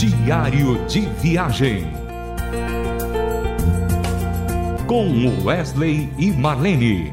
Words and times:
Diário 0.00 0.82
de 0.86 1.00
Viagem. 1.20 1.84
Com 4.86 5.44
Wesley 5.44 6.08
e 6.16 6.30
Marlene. 6.30 7.12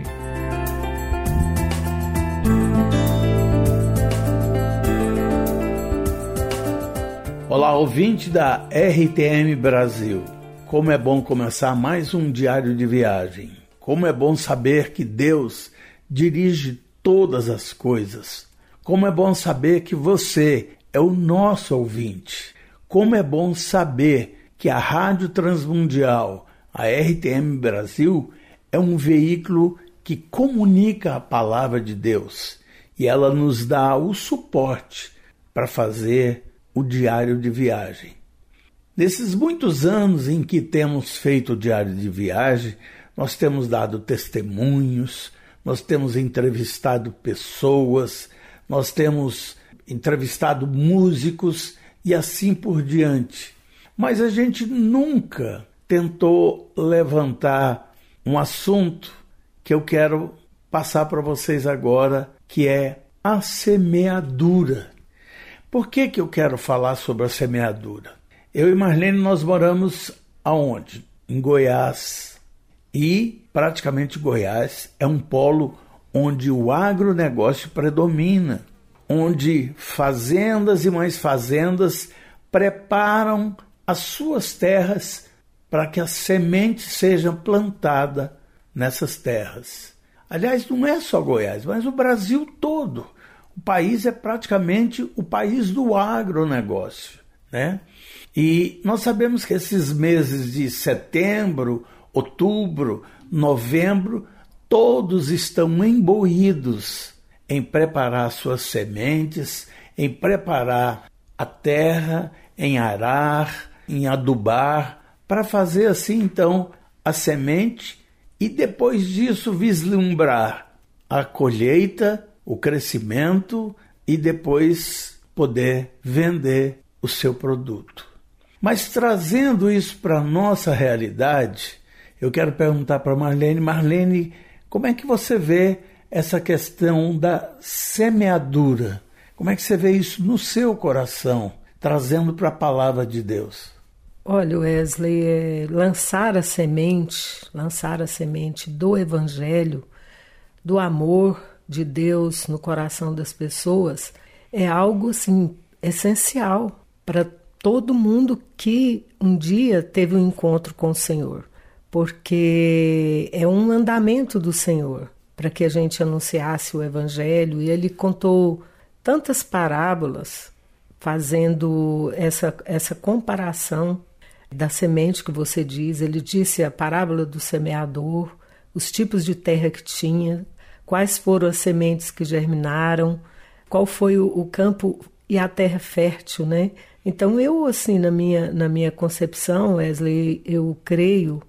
Olá, 7.49 7.75
ouvinte 7.75 8.29
da 8.29 8.65
RTM 8.69 9.53
Brasil. 9.57 10.23
Como 10.65 10.89
é 10.89 10.97
bom 10.97 11.21
começar 11.21 11.75
mais 11.75 12.13
um 12.13 12.31
diário 12.31 12.73
de 12.73 12.85
viagem. 12.85 13.51
Como 13.81 14.07
é 14.07 14.13
bom 14.13 14.33
saber 14.33 14.93
que 14.93 15.03
Deus 15.03 15.73
dirige 16.09 16.81
todas 17.03 17.49
as 17.49 17.73
coisas. 17.73 18.47
Como 18.81 19.05
é 19.05 19.11
bom 19.11 19.33
saber 19.33 19.81
que 19.81 19.93
você 19.93 20.69
é 20.93 21.01
o 21.01 21.11
nosso 21.11 21.75
ouvinte. 21.75 22.55
Como 22.87 23.15
é 23.15 23.21
bom 23.21 23.53
saber 23.53 24.49
que 24.57 24.69
a 24.69 24.79
Rádio 24.79 25.29
Transmundial, 25.29 26.47
a 26.73 26.87
RTM 26.87 27.57
Brasil, 27.57 28.31
é 28.71 28.79
um 28.79 28.95
veículo 28.95 29.77
que 30.03 30.15
comunica 30.15 31.15
a 31.15 31.19
palavra 31.19 31.81
de 31.81 31.93
Deus 31.93 32.59
e 32.97 33.05
ela 33.05 33.33
nos 33.33 33.65
dá 33.65 33.95
o 33.97 34.13
suporte 34.13 35.11
para 35.53 35.67
fazer 35.67 36.45
o 36.73 36.81
diário 36.81 37.37
de 37.37 37.49
viagem. 37.49 38.15
Nesses 38.95 39.35
muitos 39.35 39.85
anos 39.85 40.29
em 40.29 40.41
que 40.41 40.61
temos 40.61 41.17
feito 41.17 41.53
o 41.53 41.57
diário 41.57 41.93
de 41.93 42.09
viagem, 42.09 42.75
nós 43.15 43.35
temos 43.35 43.67
dado 43.67 43.99
testemunhos, 43.99 45.31
nós 45.63 45.81
temos 45.81 46.15
entrevistado 46.15 47.11
pessoas, 47.11 48.29
nós 48.67 48.91
temos 48.91 49.57
entrevistado 49.87 50.65
músicos 50.65 51.75
e 52.07 52.13
assim 52.13 52.55
por 52.55 52.81
diante. 52.81 53.53
Mas 53.97 54.21
a 54.21 54.29
gente 54.29 54.65
nunca 54.65 55.67
tentou 55.85 56.71
levantar 56.77 57.93
um 58.25 58.39
assunto 58.39 59.13
que 59.61 59.73
eu 59.73 59.81
quero 59.81 60.33
passar 60.71 61.05
para 61.07 61.19
vocês 61.19 61.67
agora, 61.67 62.29
que 62.47 62.65
é 62.65 62.99
a 63.21 63.41
semeadura. 63.41 64.89
Por 65.69 65.87
que, 65.87 66.07
que 66.07 66.21
eu 66.21 66.29
quero 66.29 66.57
falar 66.57 66.95
sobre 66.95 67.25
a 67.25 67.29
semeadura? 67.29 68.13
Eu 68.53 68.69
e 68.69 68.75
Marlene 68.75 69.19
nós 69.19 69.43
moramos 69.43 70.09
aonde? 70.45 71.05
Em 71.27 71.41
Goiás. 71.41 72.39
E 72.93 73.45
praticamente 73.51 74.17
Goiás 74.17 74.95
é 74.97 75.05
um 75.05 75.19
polo 75.19 75.77
onde 76.13 76.49
o 76.49 76.71
agronegócio 76.71 77.69
predomina, 77.71 78.61
onde 79.09 79.73
fazendas 79.77 80.85
e 80.85 80.89
mais 80.89 81.17
fazendas 81.17 82.09
preparam 82.51 83.55
as 83.85 83.99
suas 83.99 84.53
terras 84.53 85.25
para 85.69 85.87
que 85.87 85.99
a 85.99 86.07
semente 86.07 86.81
seja 86.81 87.31
plantada 87.31 88.37
nessas 88.73 89.17
terras. 89.17 89.93
Aliás, 90.29 90.67
não 90.69 90.85
é 90.85 90.99
só 90.99 91.21
Goiás, 91.21 91.65
mas 91.65 91.85
o 91.85 91.91
Brasil 91.91 92.45
todo 92.59 93.07
o 93.57 93.61
país 93.61 94.05
é 94.05 94.11
praticamente 94.11 95.11
o 95.15 95.23
país 95.23 95.71
do 95.71 95.95
agronegócio. 95.95 97.19
Né? 97.51 97.79
E 98.35 98.79
nós 98.85 99.01
sabemos 99.01 99.43
que 99.43 99.55
esses 99.55 99.91
meses 99.91 100.53
de 100.53 100.69
setembro, 100.69 101.83
outubro, 102.13 103.03
novembro, 103.31 104.27
todos 104.69 105.31
estão 105.31 105.83
emboídos 105.83 107.16
em 107.49 107.61
preparar 107.61 108.31
suas 108.31 108.61
sementes, 108.61 109.67
em 109.97 110.09
preparar 110.09 111.09
a 111.37 111.45
terra, 111.45 112.31
em 112.57 112.77
arar, 112.77 113.71
em 113.87 114.07
adubar, 114.07 115.01
para 115.27 115.43
fazer 115.43 115.87
assim 115.87 116.21
então 116.21 116.71
a 117.03 117.13
semente 117.13 117.99
e 118.39 118.49
depois 118.49 119.07
disso 119.07 119.53
vislumbrar 119.53 120.73
a 121.09 121.23
colheita 121.23 122.27
o 122.45 122.55
crescimento 122.55 123.75
e 124.07 124.15
depois 124.15 125.19
poder 125.35 125.91
vender 126.01 126.79
o 127.01 127.07
seu 127.07 127.33
produto. 127.33 128.07
Mas 128.61 128.89
trazendo 128.89 129.69
isso 129.69 129.97
para 129.97 130.19
a 130.19 130.23
nossa 130.23 130.73
realidade, 130.73 131.77
eu 132.19 132.31
quero 132.31 132.53
perguntar 132.53 132.99
para 132.99 133.15
Marlene, 133.15 133.59
Marlene, 133.59 134.33
como 134.69 134.87
é 134.87 134.93
que 134.93 135.05
você 135.05 135.37
vê 135.37 135.79
essa 136.09 136.39
questão 136.39 137.17
da 137.17 137.55
semeadura? 137.59 139.01
Como 139.35 139.49
é 139.49 139.55
que 139.55 139.61
você 139.61 139.77
vê 139.77 139.91
isso 139.91 140.23
no 140.23 140.37
seu 140.37 140.75
coração, 140.75 141.51
trazendo 141.79 142.33
para 142.33 142.49
a 142.49 142.51
palavra 142.51 143.05
de 143.05 143.21
Deus? 143.21 143.71
Olha, 144.25 144.59
Wesley, 144.59 145.23
é 145.23 145.67
lançar 145.69 146.37
a 146.37 146.41
semente, 146.41 147.47
lançar 147.53 148.01
a 148.01 148.07
semente 148.07 148.69
do 148.69 148.97
evangelho, 148.97 149.83
do 150.65 150.79
amor, 150.79 151.41
de 151.67 151.83
Deus 151.83 152.47
no 152.47 152.57
coração 152.57 153.13
das 153.13 153.33
pessoas 153.33 154.13
é 154.51 154.67
algo 154.67 155.09
assim 155.09 155.55
essencial 155.81 156.79
para 157.05 157.25
todo 157.59 157.93
mundo 157.93 158.41
que 158.55 159.05
um 159.19 159.37
dia 159.37 159.83
teve 159.83 160.15
um 160.15 160.27
encontro 160.27 160.73
com 160.73 160.89
o 160.89 160.95
Senhor, 160.95 161.45
porque 161.91 163.29
é 163.33 163.47
um 163.47 163.65
mandamento 163.65 164.39
do 164.39 164.53
Senhor 164.53 165.09
para 165.37 165.51
que 165.51 165.63
a 165.63 165.69
gente 165.69 166.01
anunciasse 166.01 166.75
o 166.75 166.83
evangelho 166.83 167.61
e 167.61 167.69
ele 167.69 167.89
contou 167.89 168.63
tantas 169.03 169.43
parábolas 169.43 170.51
fazendo 170.99 172.11
essa 172.15 172.53
essa 172.65 172.95
comparação 172.95 174.01
da 174.51 174.67
semente 174.67 175.23
que 175.23 175.31
você 175.31 175.63
diz, 175.63 176.01
ele 176.01 176.19
disse 176.19 176.63
a 176.63 176.71
parábola 176.71 177.25
do 177.25 177.39
semeador, 177.39 178.35
os 178.73 178.91
tipos 178.91 179.23
de 179.23 179.35
terra 179.35 179.69
que 179.69 179.83
tinha, 179.83 180.45
quais 180.85 181.17
foram 181.17 181.49
as 181.49 181.57
sementes 181.57 182.09
que 182.09 182.25
germinaram, 182.25 183.19
qual 183.69 183.85
foi 183.85 184.17
o, 184.17 184.25
o 184.27 184.45
campo 184.45 184.99
e 185.29 185.37
a 185.37 185.47
terra 185.47 185.79
fértil, 185.79 186.45
né? 186.45 186.71
Então 187.05 187.39
eu 187.39 187.65
assim 187.65 187.99
na 187.99 188.09
minha 188.09 188.51
na 188.51 188.67
minha 188.67 188.91
concepção, 188.91 189.75
Wesley, 189.75 190.41
eu 190.45 190.75
creio 190.83 191.43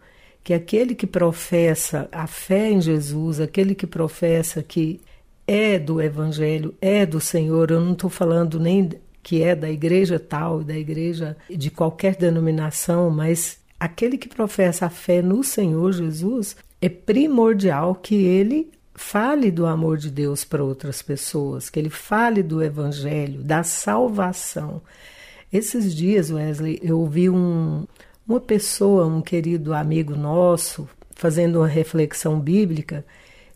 que 0.49 0.55
aquele 0.55 0.95
que 0.95 1.07
professa 1.07 2.09
a 2.11 2.27
fé 2.27 2.71
em 2.71 2.81
Jesus, 2.81 3.39
aquele 3.39 3.75
que 3.75 3.87
professa 3.87 4.63
que 4.63 4.99
é 5.47 5.79
do 5.79 6.01
Evangelho, 6.01 6.75
é 6.81 7.05
do 7.05 7.21
Senhor, 7.21 7.71
eu 7.71 7.79
não 7.79 7.93
estou 7.93 8.09
falando 8.09 8.59
nem 8.59 8.89
que 9.23 9.43
é 9.43 9.55
da 9.55 9.71
igreja 9.71 10.19
tal, 10.19 10.65
da 10.65 10.75
igreja 10.75 11.37
de 11.51 11.71
qualquer 11.71 12.17
denominação, 12.17 13.11
mas 13.11 13.59
aquele 13.79 14.17
que 14.17 14.27
professa 14.27 14.87
a 14.87 14.89
fé 14.89 15.21
no 15.21 15.45
Senhor 15.45 15.93
Jesus, 15.93 16.57
é 16.81 16.89
primordial 16.89 17.95
que 17.95 18.15
ele 18.15 18.71
fale 18.95 19.51
do 19.51 19.67
amor 19.67 19.99
de 19.99 20.11
Deus 20.11 20.47
para 20.47 20.65
outras 20.65 21.03
pessoas, 21.03 21.69
que 21.69 21.79
ele 21.79 21.91
fale 21.91 22.43
do 22.43 22.63
evangelho, 22.63 23.43
da 23.43 23.63
salvação. 23.63 24.81
Esses 25.53 25.95
dias, 25.95 26.31
Wesley, 26.31 26.81
eu 26.83 27.01
ouvi 27.01 27.29
um, 27.29 27.87
uma 28.29 28.41
pessoa, 28.41 29.07
um 29.07 29.23
querido 29.23 29.73
amigo 29.73 30.15
nosso, 30.15 30.87
fazendo 31.15 31.61
uma 31.61 31.67
reflexão 31.67 32.39
bíblica, 32.39 33.07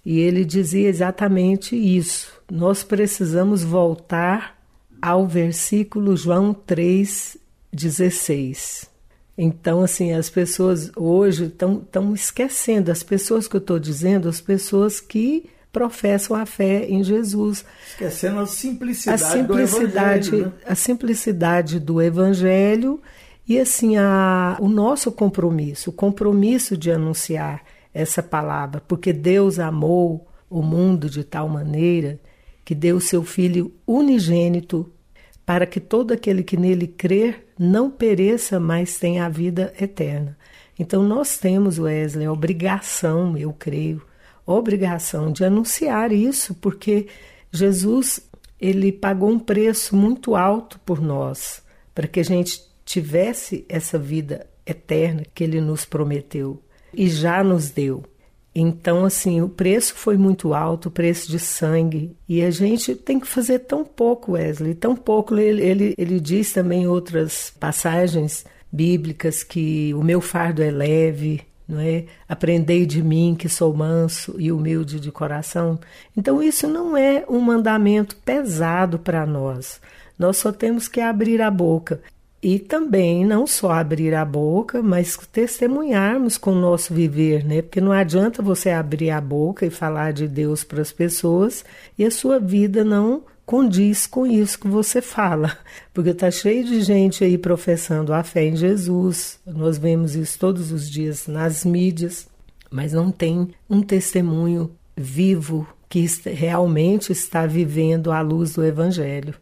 e 0.04 0.18
ele 0.18 0.44
dizia 0.44 0.88
exatamente 0.88 1.76
isso. 1.76 2.42
Nós 2.50 2.82
precisamos 2.82 3.62
voltar 3.62 4.60
ao 5.00 5.28
versículo 5.28 6.16
João 6.16 6.52
3,16. 6.54 8.90
Então, 9.36 9.82
assim, 9.82 10.12
as 10.12 10.30
pessoas 10.30 10.90
hoje 10.96 11.44
estão 11.44 12.14
esquecendo, 12.14 12.90
as 12.90 13.02
pessoas 13.02 13.46
que 13.46 13.56
eu 13.56 13.60
estou 13.60 13.78
dizendo, 13.78 14.26
as 14.28 14.40
pessoas 14.40 15.00
que 15.00 15.50
professam 15.72 16.36
a 16.36 16.44
fé 16.44 16.84
em 16.86 17.02
Jesus. 17.02 17.64
Esquecendo 17.88 18.40
a 18.40 18.46
simplicidade, 18.46 19.22
a 19.22 19.26
simplicidade 19.26 20.30
do 20.30 20.36
Evangelho. 20.36 20.46
Né? 20.46 20.52
A 20.66 20.74
simplicidade 20.74 21.80
do 21.80 22.02
Evangelho 22.02 23.00
e, 23.48 23.58
assim, 23.58 23.96
a, 23.96 24.56
o 24.60 24.68
nosso 24.68 25.10
compromisso, 25.10 25.90
o 25.90 25.92
compromisso 25.92 26.76
de 26.76 26.90
anunciar 26.90 27.62
essa 27.92 28.22
palavra, 28.22 28.80
porque 28.86 29.12
Deus 29.12 29.58
amou 29.58 30.26
o 30.48 30.62
mundo 30.62 31.08
de 31.10 31.24
tal 31.24 31.48
maneira 31.48 32.20
que 32.64 32.74
deu 32.74 33.00
seu 33.00 33.22
Filho 33.22 33.72
unigênito 33.86 34.90
para 35.44 35.66
que 35.66 35.80
todo 35.80 36.12
aquele 36.12 36.42
que 36.42 36.56
nele 36.56 36.86
crer 36.86 37.48
não 37.58 37.90
pereça, 37.90 38.60
mas 38.60 38.98
tenha 38.98 39.26
a 39.26 39.28
vida 39.28 39.72
eterna. 39.80 40.36
Então 40.78 41.02
nós 41.02 41.36
temos, 41.36 41.78
Wesley, 41.78 42.26
a 42.26 42.32
obrigação, 42.32 43.36
eu 43.36 43.52
creio, 43.52 44.02
obrigação 44.46 45.32
de 45.32 45.44
anunciar 45.44 46.12
isso, 46.12 46.54
porque 46.54 47.08
Jesus 47.50 48.20
ele 48.60 48.92
pagou 48.92 49.30
um 49.30 49.38
preço 49.38 49.96
muito 49.96 50.36
alto 50.36 50.78
por 50.80 51.00
nós, 51.00 51.62
para 51.94 52.06
que 52.06 52.20
a 52.20 52.24
gente 52.24 52.62
tivesse 52.92 53.64
essa 53.70 53.98
vida 53.98 54.46
eterna 54.66 55.22
que 55.34 55.42
ele 55.42 55.62
nos 55.62 55.86
prometeu 55.86 56.62
e 56.92 57.08
já 57.08 57.42
nos 57.42 57.70
deu. 57.70 58.04
Então, 58.54 59.06
assim, 59.06 59.40
o 59.40 59.48
preço 59.48 59.94
foi 59.94 60.18
muito 60.18 60.52
alto, 60.52 60.90
o 60.90 60.92
preço 60.92 61.30
de 61.30 61.38
sangue, 61.38 62.14
e 62.28 62.42
a 62.42 62.50
gente 62.50 62.94
tem 62.94 63.18
que 63.18 63.26
fazer 63.26 63.60
tão 63.60 63.82
pouco, 63.82 64.32
Wesley, 64.32 64.74
tão 64.74 64.94
pouco. 64.94 65.38
Ele, 65.38 65.62
ele, 65.62 65.94
ele 65.96 66.20
diz 66.20 66.52
também 66.52 66.86
outras 66.86 67.50
passagens 67.58 68.44
bíblicas 68.70 69.42
que 69.42 69.94
o 69.94 70.02
meu 70.02 70.20
fardo 70.20 70.62
é 70.62 70.70
leve, 70.70 71.40
não 71.66 71.80
é? 71.80 72.04
Aprendei 72.28 72.84
de 72.84 73.02
mim 73.02 73.34
que 73.38 73.48
sou 73.48 73.72
manso 73.72 74.36
e 74.38 74.52
humilde 74.52 75.00
de 75.00 75.10
coração. 75.10 75.80
Então, 76.14 76.42
isso 76.42 76.68
não 76.68 76.94
é 76.94 77.24
um 77.26 77.40
mandamento 77.40 78.16
pesado 78.16 78.98
para 78.98 79.24
nós. 79.24 79.80
Nós 80.18 80.36
só 80.36 80.52
temos 80.52 80.88
que 80.88 81.00
abrir 81.00 81.40
a 81.40 81.50
boca. 81.50 82.02
E 82.42 82.58
também 82.58 83.24
não 83.24 83.46
só 83.46 83.70
abrir 83.70 84.14
a 84.14 84.24
boca, 84.24 84.82
mas 84.82 85.16
testemunharmos 85.30 86.36
com 86.36 86.50
o 86.50 86.60
nosso 86.60 86.92
viver, 86.92 87.44
né? 87.44 87.62
Porque 87.62 87.80
não 87.80 87.92
adianta 87.92 88.42
você 88.42 88.70
abrir 88.70 89.10
a 89.10 89.20
boca 89.20 89.64
e 89.64 89.70
falar 89.70 90.12
de 90.12 90.26
Deus 90.26 90.64
para 90.64 90.82
as 90.82 90.90
pessoas 90.90 91.64
e 91.96 92.04
a 92.04 92.10
sua 92.10 92.40
vida 92.40 92.82
não 92.82 93.22
condiz 93.46 94.08
com 94.08 94.26
isso 94.26 94.58
que 94.58 94.66
você 94.66 95.00
fala. 95.00 95.56
Porque 95.94 96.10
está 96.10 96.32
cheio 96.32 96.64
de 96.64 96.80
gente 96.80 97.22
aí 97.22 97.38
professando 97.38 98.12
a 98.12 98.24
fé 98.24 98.46
em 98.46 98.56
Jesus. 98.56 99.38
Nós 99.46 99.78
vemos 99.78 100.16
isso 100.16 100.36
todos 100.36 100.72
os 100.72 100.90
dias 100.90 101.28
nas 101.28 101.64
mídias, 101.64 102.26
mas 102.68 102.92
não 102.92 103.12
tem 103.12 103.50
um 103.70 103.82
testemunho 103.82 104.72
vivo 104.96 105.64
que 105.88 106.04
realmente 106.26 107.12
está 107.12 107.46
vivendo 107.46 108.10
à 108.10 108.20
luz 108.20 108.54
do 108.54 108.64
Evangelho. 108.64 109.34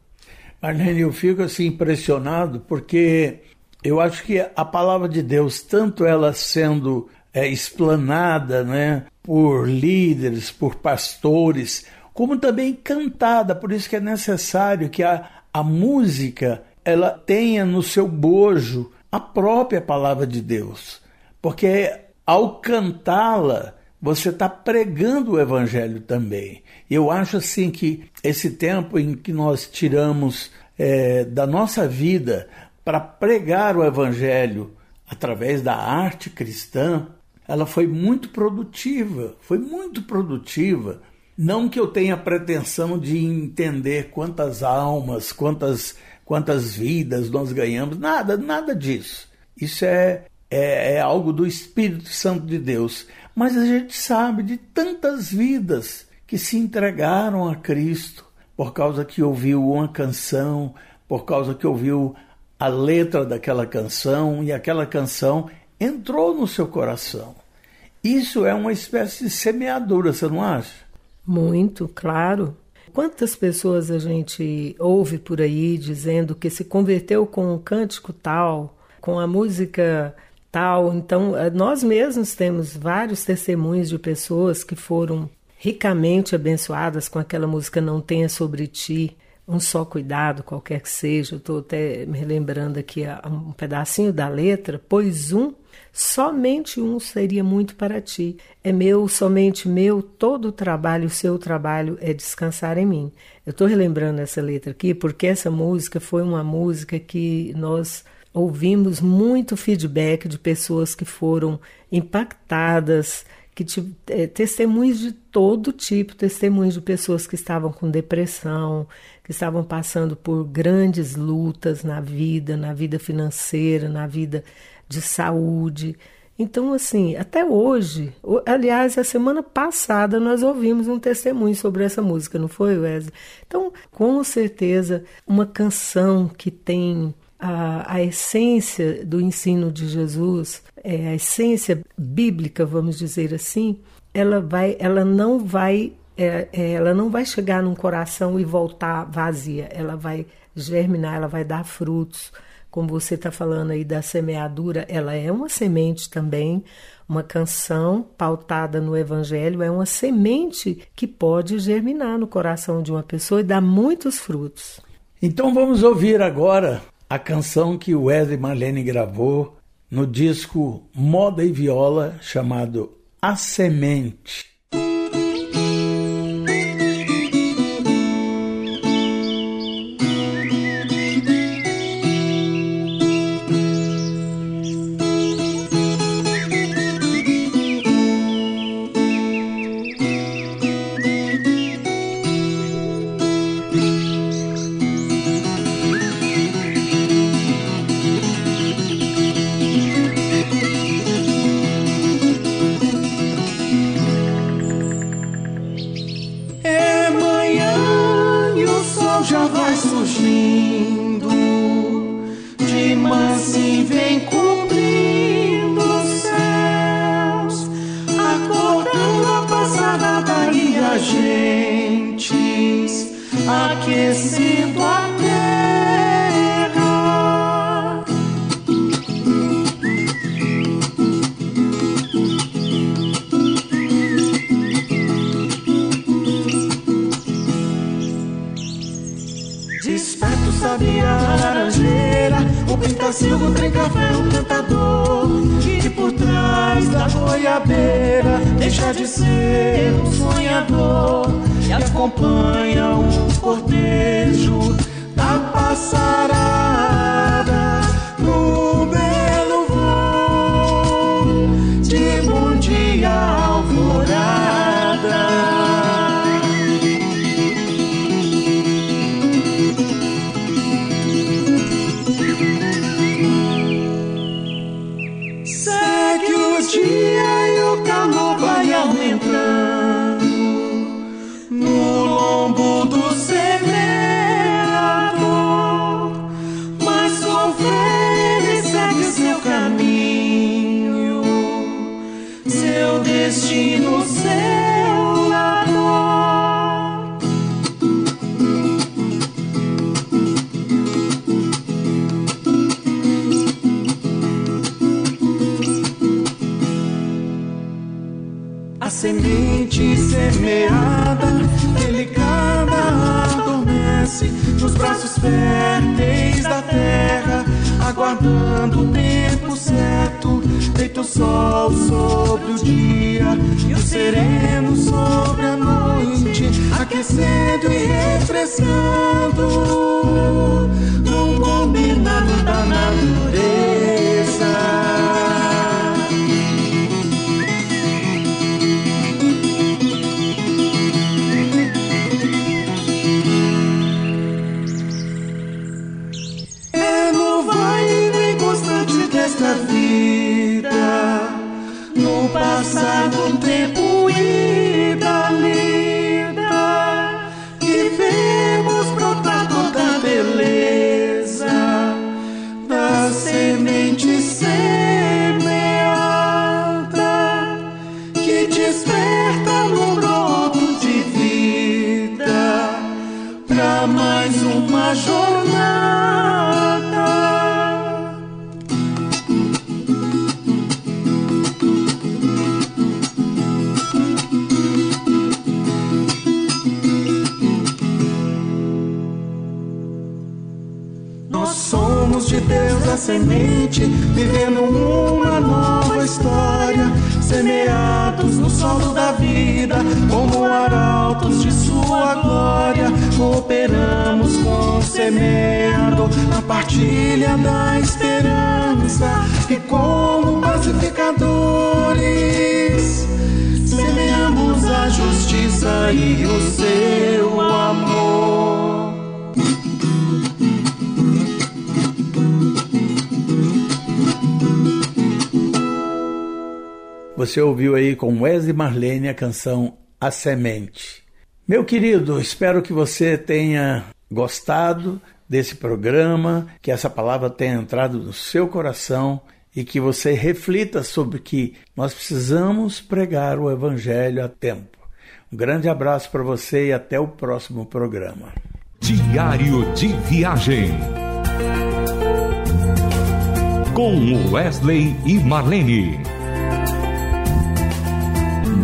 Marlene, 0.62 1.00
eu 1.00 1.12
fico 1.12 1.42
assim 1.42 1.66
impressionado 1.66 2.60
porque 2.60 3.40
eu 3.82 4.00
acho 4.00 4.22
que 4.24 4.38
a 4.38 4.64
palavra 4.64 5.08
de 5.08 5.22
Deus, 5.22 5.62
tanto 5.62 6.04
ela 6.04 6.34
sendo 6.34 7.08
é, 7.32 7.48
explanada 7.48 8.62
né, 8.62 9.06
por 9.22 9.66
líderes, 9.66 10.50
por 10.50 10.76
pastores, 10.76 11.86
como 12.12 12.36
também 12.36 12.74
cantada, 12.74 13.54
por 13.54 13.72
isso 13.72 13.88
que 13.88 13.96
é 13.96 14.00
necessário 14.00 14.90
que 14.90 15.02
a, 15.02 15.28
a 15.52 15.62
música 15.62 16.62
ela 16.84 17.10
tenha 17.10 17.64
no 17.64 17.82
seu 17.82 18.06
bojo 18.06 18.92
a 19.10 19.18
própria 19.18 19.80
palavra 19.80 20.26
de 20.26 20.42
Deus, 20.42 21.00
porque 21.40 21.90
ao 22.26 22.60
cantá-la 22.60 23.74
você 24.00 24.31
está 24.31 24.49
pregando 24.49 25.32
o 25.32 25.41
evangelho 25.41 26.00
também. 26.00 26.62
Eu 26.91 27.11
acho 27.11 27.37
assim 27.37 27.70
que 27.70 28.05
esse 28.23 28.50
tempo 28.50 28.99
em 28.99 29.14
que 29.14 29.32
nós 29.32 29.69
tiramos 29.69 30.50
é, 30.79 31.25
da 31.25 31.47
nossa 31.47 31.87
vida 31.87 32.49
para 32.82 32.99
pregar 32.99 33.76
o 33.76 33.85
Evangelho 33.85 34.73
através 35.06 35.61
da 35.61 35.76
arte 35.76 36.31
cristã, 36.31 37.08
ela 37.47 37.67
foi 37.67 37.87
muito 37.87 38.31
produtiva, 38.31 39.37
foi 39.41 39.58
muito 39.58 40.03
produtiva. 40.03 41.03
Não 41.37 41.69
que 41.69 41.79
eu 41.79 41.87
tenha 41.87 42.17
pretensão 42.17 42.99
de 42.99 43.19
entender 43.19 44.11
quantas 44.11 44.62
almas, 44.62 45.32
quantas, 45.32 45.96
quantas 46.25 46.75
vidas 46.75 47.29
nós 47.29 47.53
ganhamos, 47.53 47.99
nada, 47.99 48.37
nada 48.37 48.75
disso. 48.75 49.29
Isso 49.61 49.85
é, 49.85 50.25
é, 50.50 50.94
é 50.94 51.00
algo 51.00 51.32
do 51.32 51.47
Espírito 51.47 52.08
Santo 52.08 52.44
de 52.44 52.58
Deus. 52.58 53.06
Mas 53.35 53.56
a 53.56 53.64
gente 53.64 53.97
sabe 53.97 54.43
de 54.43 54.56
tantas 54.56 55.31
vidas 55.31 56.06
que 56.26 56.37
se 56.37 56.56
entregaram 56.56 57.49
a 57.49 57.56
Cristo 57.56 58.25
por 58.56 58.73
causa 58.73 59.05
que 59.05 59.23
ouviu 59.23 59.67
uma 59.67 59.88
canção, 59.88 60.75
por 61.08 61.25
causa 61.25 61.55
que 61.55 61.67
ouviu 61.67 62.14
a 62.58 62.69
letra 62.69 63.25
daquela 63.25 63.67
canção 63.67 64.44
e 64.44 64.52
aquela 64.52 64.85
canção 64.85 65.49
entrou 65.81 66.37
no 66.37 66.47
seu 66.47 66.67
coração. 66.67 67.35
Isso 68.05 68.44
é 68.44 68.53
uma 68.53 68.73
espécie 68.73 69.25
de 69.25 69.31
semeadura, 69.31 70.12
você 70.12 70.26
não 70.29 70.43
acha? 70.43 70.75
Muito, 71.26 71.88
claro. 71.88 72.56
Quantas 72.93 73.37
pessoas 73.37 73.91
a 73.91 73.99
gente 73.99 74.75
ouve 74.79 75.19
por 75.19 75.41
aí 75.41 75.79
dizendo 75.79 76.35
que 76.35 76.50
se 76.50 76.64
converteu 76.64 77.26
com 77.26 77.55
um 77.55 77.58
cântico 77.58 78.12
tal, 78.12 78.76
com 79.00 79.19
a 79.19 79.26
música 79.26 80.14
tal. 80.50 80.93
Então, 80.94 81.37
eh, 81.37 81.50
nós 81.50 81.82
mesmos 81.82 82.35
temos 82.35 82.76
vários 82.76 83.25
testemunhos 83.25 83.88
de 83.88 83.99
pessoas 83.99 84.64
que 84.64 84.76
foram 84.76 85.29
ricamente 85.58 86.35
abençoadas 86.35 87.08
com 87.08 87.19
aquela 87.19 87.47
música 87.47 87.81
Não 87.81 88.00
Tenha 88.00 88.29
Sobre 88.29 88.67
Ti, 88.67 89.17
um 89.47 89.58
só 89.58 89.85
cuidado, 89.85 90.43
qualquer 90.43 90.81
que 90.81 90.88
seja. 90.88 91.37
Estou 91.37 91.58
até 91.58 92.06
me 92.06 92.25
lembrando 92.25 92.79
aqui 92.79 93.02
um 93.26 93.52
pedacinho 93.52 94.12
da 94.12 94.29
letra, 94.29 94.81
pois 94.88 95.32
um, 95.32 95.52
somente 95.93 96.81
um 96.81 97.00
seria 97.00 97.43
muito 97.43 97.75
para 97.75 98.00
ti. 98.00 98.37
É 98.62 98.73
meu, 98.73 99.08
somente 99.08 99.69
meu, 99.69 100.03
todo 100.03 100.49
o 100.49 100.53
trabalho, 100.53 101.06
o 101.06 101.11
seu 101.11 101.37
trabalho 101.37 101.99
é 102.00 102.14
descansar 102.14 102.79
em 102.79 102.87
mim. 102.87 103.12
Eu 103.44 103.50
estou 103.50 103.67
relembrando 103.67 104.20
essa 104.20 104.41
letra 104.41 104.70
aqui 104.70 104.94
porque 104.94 105.26
essa 105.26 105.50
música 105.50 105.99
foi 105.99 106.23
uma 106.23 106.44
música 106.44 106.99
que 106.99 107.53
nós 107.56 108.05
ouvimos 108.32 109.00
muito 109.00 109.56
feedback 109.56 110.29
de 110.29 110.38
pessoas 110.38 110.94
que 110.94 111.05
foram 111.05 111.61
impactadas 111.91 113.25
que 113.55 113.93
é, 114.06 114.27
testemunhos 114.27 114.99
de 115.00 115.12
todo 115.12 115.73
tipo, 115.73 116.15
testemunhos 116.15 116.75
de 116.75 116.81
pessoas 116.81 117.27
que 117.27 117.35
estavam 117.35 117.73
com 117.73 117.91
depressão, 117.91 118.87
que 119.23 119.32
estavam 119.32 119.62
passando 119.62 120.17
por 120.17 120.44
grandes 120.44 121.17
lutas 121.17 121.85
na 121.85 122.00
vida, 122.00 122.56
na 122.56 122.73
vida 122.73 122.99
financeira, 122.99 123.88
na 123.88 124.06
vida 124.06 124.44
de 124.88 125.03
saúde. 125.03 125.97
Então, 126.38 126.73
assim, 126.73 127.17
até 127.17 127.44
hoje, 127.44 128.15
aliás, 128.47 128.97
a 128.97 129.05
semana 129.05 129.43
passada 129.43 130.19
nós 130.19 130.43
ouvimos 130.43 130.88
um 130.88 130.99
testemunho 130.99 131.55
sobre 131.55 131.85
essa 131.85 132.00
música, 132.00 132.38
não 132.38 132.49
foi, 132.49 132.79
Wesley? 132.79 133.12
Então, 133.47 133.71
com 133.91 134.25
certeza, 134.25 135.05
uma 135.27 135.44
canção 135.44 136.29
que 136.29 136.50
tem 136.50 137.15
a, 137.40 137.94
a 137.94 138.02
essência 138.02 139.04
do 139.04 139.20
ensino 139.20 139.72
de 139.72 139.88
Jesus, 139.88 140.62
é, 140.84 141.08
a 141.08 141.14
essência 141.14 141.81
bíblica, 141.96 142.66
vamos 142.66 142.98
dizer 142.98 143.34
assim, 143.34 143.81
ela 144.12 144.40
vai, 144.40 144.76
ela 144.78 145.04
não 145.04 145.38
vai, 145.38 145.92
é, 146.16 146.48
é, 146.52 146.72
ela 146.72 146.92
não 146.92 147.08
vai 147.08 147.25
chegar 147.25 147.62
num 147.62 147.75
coração 147.75 148.38
e 148.38 148.44
voltar 148.44 149.04
vazia. 149.04 149.69
Ela 149.72 149.96
vai 149.96 150.26
germinar, 150.54 151.16
ela 151.16 151.28
vai 151.28 151.44
dar 151.44 151.64
frutos. 151.64 152.32
Como 152.70 152.88
você 152.88 153.14
está 153.14 153.31
falando 153.31 153.70
aí 153.70 153.84
da 153.84 154.02
semeadura, 154.02 154.84
ela 154.88 155.14
é 155.14 155.32
uma 155.32 155.48
semente 155.48 156.08
também, 156.08 156.62
uma 157.08 157.22
canção 157.22 158.06
pautada 158.16 158.81
no 158.81 158.96
Evangelho, 158.96 159.62
é 159.62 159.70
uma 159.70 159.86
semente 159.86 160.86
que 160.94 161.06
pode 161.06 161.58
germinar 161.58 162.16
no 162.16 162.28
coração 162.28 162.81
de 162.81 162.93
uma 162.93 163.02
pessoa 163.02 163.40
e 163.40 163.44
dar 163.44 163.60
muitos 163.60 164.20
frutos. 164.20 164.78
Então 165.20 165.52
vamos 165.52 165.82
ouvir 165.82 166.22
agora 166.22 166.81
a 167.10 167.18
canção 167.18 167.76
que 167.76 167.92
Wesley 167.92 168.38
Marlene 168.38 168.84
gravou 168.84 169.56
no 169.90 170.06
disco 170.06 170.88
Moda 170.94 171.44
e 171.44 171.50
Viola 171.50 172.17
chamado 172.22 172.96
A 173.20 173.34
Semente. 173.34 174.46
Aquecendo 223.48 224.82
a 224.82 225.09
Desperto, 243.10 243.19
sabia, 243.19 243.36
laranjeira, 243.36 243.46
o 243.46 243.50
bem 243.50 243.50
Cacilgo, 243.50 243.50
tem 243.52 243.70
café, 243.70 244.17
um 244.17 244.29
cantador. 244.29 245.29
Que 245.81 245.90
por 245.90 246.12
trás 246.12 246.88
da 246.88 247.08
goiabeira 247.08 248.38
deixa 248.58 248.93
de 248.93 249.06
ser 249.06 249.93
um 249.94 250.12
sonhador. 250.12 251.26
E 251.67 251.72
acompanha 251.72 252.94
o 252.94 253.40
cortejo 253.40 254.76
da 255.14 255.38
passarada 255.52 256.81
semeada, 310.32 311.27
delicada, 311.79 312.77
adormece 313.34 314.27
nos 314.60 314.75
braços 314.75 315.19
férteis 315.19 316.43
da 316.44 316.63
terra, 316.63 317.44
aguardando 317.87 318.82
o 318.82 318.89
tempo 318.89 319.56
certo. 319.56 320.41
Deita 320.75 321.01
o 321.03 321.05
sol 321.05 321.72
sobre 321.72 322.53
o 322.53 322.65
dia 322.65 323.39
e 323.69 323.75
o 323.75 323.79
sereno 323.79 324.75
sobre 324.77 325.46
a 325.46 325.56
noite, 325.56 326.49
aquecendo 326.81 327.70
e 327.70 327.87
refrescando 327.87 329.49
num 331.05 331.41
combinado 331.41 332.32
da 332.44 332.65
natureza. 332.65 333.80
Desta 349.50 349.54
vida, 349.66 350.70
no 351.96 352.28
passar 352.28 353.08
do 353.08 353.36
tempo 353.38 354.08
e 354.10 354.94
da 354.96 355.30
lida, 355.30 356.50
que 357.58 357.90
vemos 357.96 358.86
brotar 358.94 359.48
toda 359.48 359.96
a 359.96 359.98
beleza 359.98 361.46
da 362.69 363.10
semente 363.12 364.20
semeada, 364.22 364.60
que 368.14 368.46
desperta 368.46 369.64
no 369.64 369.96
broto 369.96 370.78
de 370.80 371.00
vida 371.02 372.78
pra 373.48 373.86
mais 373.86 374.42
uma 374.42 374.94
jornada. 374.94 375.30
No 398.24 398.50
solo 398.50 398.93
da 398.93 399.12
vida, 399.12 399.77
como 400.10 400.44
arautos 400.44 401.43
de 401.43 401.53
sua 401.53 402.15
glória. 402.15 402.86
Cooperamos 403.17 404.36
com 404.39 404.79
o 404.79 404.82
semeador 404.82 406.10
na 406.29 406.43
partilha 406.43 407.36
da 407.39 407.79
esperança 407.79 409.24
e 409.48 409.56
como 409.56 410.41
pacificadores 410.41 413.06
semeamos 413.65 414.65
a 414.65 414.89
justiça 414.89 415.93
e 415.93 416.27
o 416.27 416.41
seu 416.50 417.41
amor. 417.41 417.90
Você 427.20 427.39
ouviu 427.39 427.74
aí 427.74 427.94
com 427.94 428.22
Wesley 428.22 428.55
Marlene 428.55 429.06
a 429.06 429.12
canção 429.12 429.77
A 430.00 430.10
Semente. 430.10 431.03
Meu 431.46 431.67
querido, 431.67 432.19
espero 432.19 432.62
que 432.62 432.72
você 432.72 433.19
tenha 433.19 433.84
gostado 434.10 434.98
desse 435.29 435.55
programa, 435.56 436.46
que 436.62 436.70
essa 436.70 436.89
palavra 436.89 437.29
tenha 437.29 437.56
entrado 437.56 437.98
no 437.98 438.15
seu 438.15 438.48
coração 438.48 439.20
e 439.55 439.65
que 439.65 439.79
você 439.79 440.12
reflita 440.12 440.82
sobre 440.82 441.19
que 441.19 441.56
nós 441.77 441.93
precisamos 441.93 442.81
pregar 442.81 443.39
o 443.39 443.50
Evangelho 443.50 444.24
a 444.24 444.29
tempo. 444.29 444.79
Um 445.31 445.36
grande 445.36 445.69
abraço 445.69 446.10
para 446.10 446.22
você 446.22 446.69
e 446.69 446.72
até 446.72 446.98
o 446.98 447.06
próximo 447.06 447.67
programa. 447.67 448.32
Diário 448.81 449.70
de 449.74 449.89
Viagem. 449.89 450.70
Com 453.74 454.32
Wesley 454.32 454.96
e 455.05 455.19
Marlene 455.19 456.19